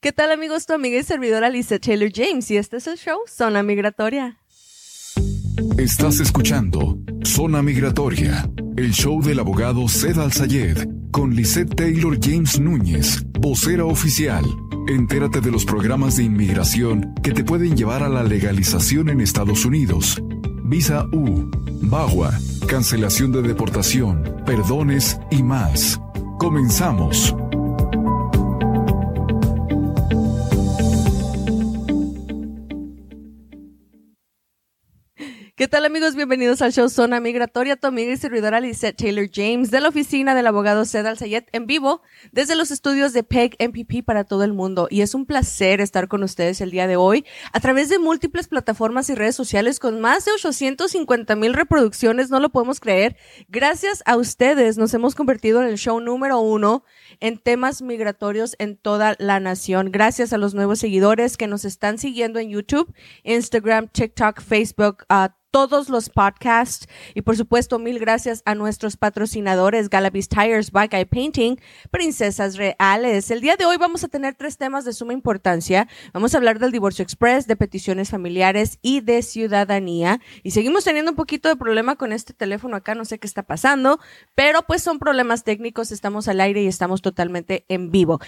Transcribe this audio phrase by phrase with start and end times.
[0.00, 0.66] ¿Qué tal amigos?
[0.66, 4.38] Tu amiga y servidora Lisa Taylor James y este es el show Zona Migratoria.
[5.76, 13.22] Estás escuchando Zona Migratoria, el show del abogado Zed Al-Sayed con Lisette Taylor James Núñez,
[13.38, 14.44] vocera oficial.
[14.88, 19.64] Entérate de los programas de inmigración que te pueden llevar a la legalización en Estados
[19.64, 20.22] Unidos.
[20.64, 21.50] Visa U,
[21.82, 26.00] BAGUA, cancelación de deportación, perdones y más.
[26.38, 27.34] Comenzamos.
[35.72, 36.14] Tal amigos?
[36.16, 40.34] Bienvenidos al show Zona Migratoria, tu amiga y servidora Lisette Taylor James de la oficina
[40.34, 44.52] del abogado Zed Al en vivo desde los estudios de PEG MPP para todo el
[44.52, 44.86] mundo.
[44.90, 48.48] Y es un placer estar con ustedes el día de hoy a través de múltiples
[48.48, 53.16] plataformas y redes sociales con más de 850 mil reproducciones, no lo podemos creer.
[53.48, 56.84] Gracias a ustedes nos hemos convertido en el show número uno
[57.18, 59.90] en temas migratorios en toda la nación.
[59.90, 65.34] Gracias a los nuevos seguidores que nos están siguiendo en YouTube, Instagram, TikTok, Facebook, a
[65.52, 71.06] todos los podcasts y por supuesto mil gracias a nuestros patrocinadores Galavis Tires, Bike Eye
[71.06, 73.30] Painting, Princesas Reales.
[73.30, 75.88] El día de hoy vamos a tener tres temas de suma importancia.
[76.14, 80.20] Vamos a hablar del divorcio express, de peticiones familiares y de ciudadanía.
[80.42, 83.42] Y seguimos teniendo un poquito de problema con este teléfono acá, no sé qué está
[83.42, 84.00] pasando,
[84.34, 88.20] pero pues son problemas técnicos, estamos al aire y estamos totalmente en vivo.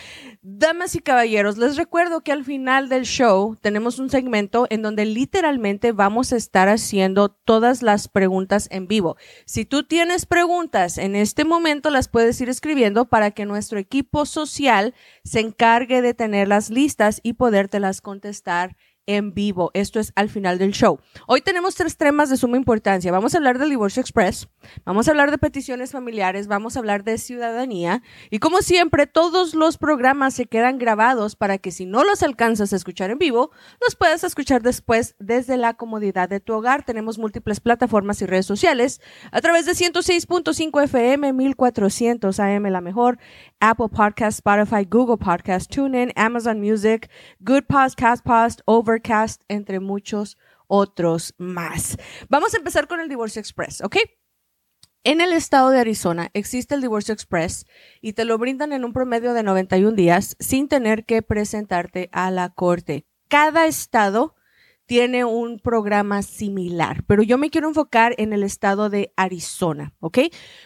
[0.42, 5.06] Damas y caballeros, les recuerdo que al final del show tenemos un segmento en donde
[5.06, 9.17] literalmente vamos a estar haciendo todas las preguntas en vivo.
[9.47, 14.27] Si tú tienes preguntas en este momento, las puedes ir escribiendo para que nuestro equipo
[14.27, 19.70] social se encargue de tenerlas listas y podértelas contestar en vivo.
[19.74, 20.98] Esto es al final del show.
[21.27, 23.12] Hoy tenemos tres temas de suma importancia.
[23.12, 24.48] Vamos a hablar del divorcio express,
[24.84, 29.55] vamos a hablar de peticiones familiares, vamos a hablar de ciudadanía y como siempre todos
[29.55, 33.50] los programas se quedan grabados para que si no los alcanzas a escuchar en vivo,
[33.80, 36.84] los puedas escuchar después desde la comodidad de tu hogar.
[36.84, 39.00] Tenemos múltiples plataformas y redes sociales
[39.32, 43.19] a través de 106.5 FM, 1400 AM la mejor,
[43.60, 47.10] Apple Podcast, Spotify, Google Podcast, TuneIn, Amazon Music,
[47.41, 48.60] Good Podcast, Post,
[49.49, 51.97] Entre muchos otros más.
[52.28, 53.97] Vamos a empezar con el divorcio express, ¿ok?
[55.06, 57.66] En el estado de Arizona existe el divorcio express
[58.00, 62.31] y te lo brindan en un promedio de 91 días sin tener que presentarte a
[62.31, 63.05] la corte.
[63.28, 64.34] Cada estado
[64.87, 70.19] tiene un programa similar, pero yo me quiero enfocar en el estado de Arizona, ¿ok?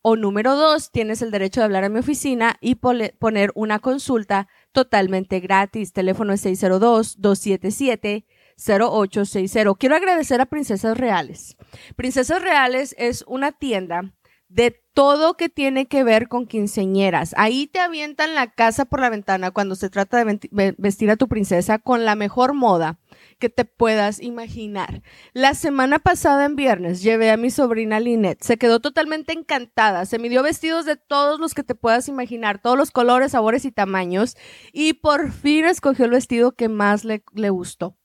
[0.00, 4.48] O número dos, tienes el derecho de hablar a mi oficina y poner una consulta
[4.72, 5.92] totalmente gratis.
[5.92, 8.24] Teléfono es 602-277
[8.66, 9.74] 0860.
[9.78, 11.56] Quiero agradecer a Princesas Reales.
[11.96, 14.12] Princesas Reales es una tienda
[14.52, 17.34] de todo que tiene que ver con quinceñeras.
[17.38, 21.26] Ahí te avientan la casa por la ventana cuando se trata de vestir a tu
[21.26, 22.98] princesa con la mejor moda
[23.38, 25.02] que te puedas imaginar.
[25.32, 28.42] La semana pasada en viernes llevé a mi sobrina Lynette.
[28.42, 30.04] Se quedó totalmente encantada.
[30.04, 33.72] Se midió vestidos de todos los que te puedas imaginar, todos los colores, sabores y
[33.72, 34.36] tamaños.
[34.72, 37.96] Y por fin escogió el vestido que más le, le gustó.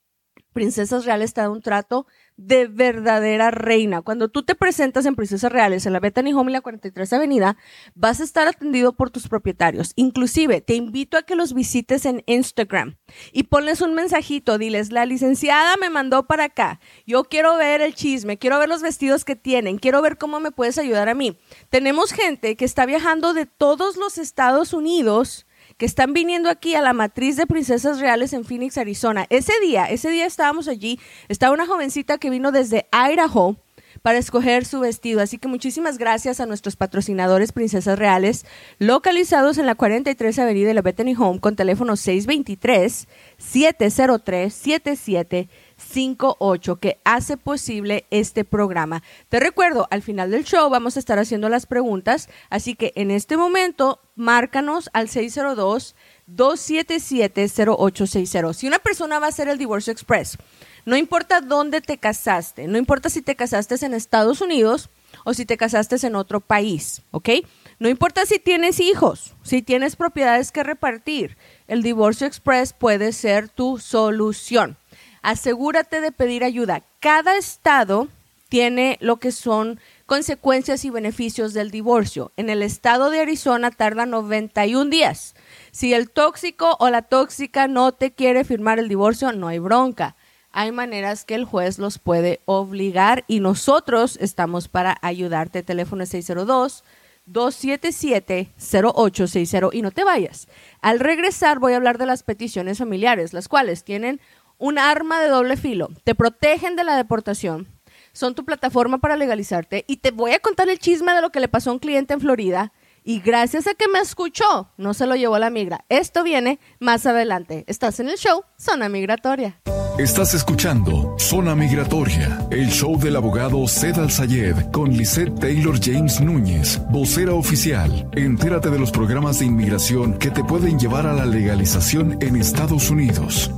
[0.52, 4.00] Princesas Reales te da un trato de verdadera reina.
[4.00, 7.56] Cuando tú te presentas en Princesas Reales, en la Bethany Home y la 43 Avenida,
[7.94, 9.92] vas a estar atendido por tus propietarios.
[9.96, 12.96] Inclusive, te invito a que los visites en Instagram
[13.32, 17.94] y ponles un mensajito, diles, la licenciada me mandó para acá, yo quiero ver el
[17.94, 21.38] chisme, quiero ver los vestidos que tienen, quiero ver cómo me puedes ayudar a mí.
[21.70, 25.47] Tenemos gente que está viajando de todos los Estados Unidos
[25.78, 29.26] que están viniendo aquí a la matriz de Princesas Reales en Phoenix, Arizona.
[29.30, 33.56] Ese día, ese día estábamos allí, estaba una jovencita que vino desde Idaho
[34.02, 35.20] para escoger su vestido.
[35.20, 38.44] Así que muchísimas gracias a nuestros patrocinadores Princesas Reales,
[38.78, 43.08] localizados en la 43 Avenida de la Bethany Home con teléfono 623
[43.38, 49.02] 703 77 58 que hace posible este programa.
[49.28, 53.10] Te recuerdo, al final del show vamos a estar haciendo las preguntas, así que en
[53.10, 55.94] este momento márcanos al 602
[56.26, 58.52] 277 0860.
[58.52, 60.36] Si una persona va a hacer el divorcio express,
[60.84, 64.90] no importa dónde te casaste, no importa si te casaste en Estados Unidos
[65.24, 67.30] o si te casaste en otro país, ¿ok?
[67.78, 73.48] No importa si tienes hijos, si tienes propiedades que repartir, el divorcio express puede ser
[73.48, 74.76] tu solución
[75.22, 76.82] asegúrate de pedir ayuda.
[77.00, 78.08] Cada estado
[78.48, 82.32] tiene lo que son consecuencias y beneficios del divorcio.
[82.36, 85.34] En el estado de Arizona tarda 91 días.
[85.70, 90.16] Si el tóxico o la tóxica no te quiere firmar el divorcio, no hay bronca.
[90.50, 95.62] Hay maneras que el juez los puede obligar y nosotros estamos para ayudarte.
[95.62, 96.84] Teléfono 602
[97.26, 100.48] 277 0860 y no te vayas.
[100.80, 104.20] Al regresar voy a hablar de las peticiones familiares, las cuales tienen
[104.58, 105.88] un arma de doble filo.
[106.04, 107.68] Te protegen de la deportación,
[108.12, 111.40] son tu plataforma para legalizarte y te voy a contar el chisme de lo que
[111.40, 112.72] le pasó a un cliente en Florida
[113.04, 115.84] y gracias a que me escuchó, no se lo llevó la migra.
[115.88, 117.64] Esto viene más adelante.
[117.66, 119.60] Estás en el show Zona Migratoria.
[119.98, 126.20] Estás escuchando Zona Migratoria, el show del abogado Zed Al Sayed con Lisette Taylor James
[126.20, 128.08] Núñez, vocera oficial.
[128.12, 132.90] Entérate de los programas de inmigración que te pueden llevar a la legalización en Estados
[132.90, 133.50] Unidos.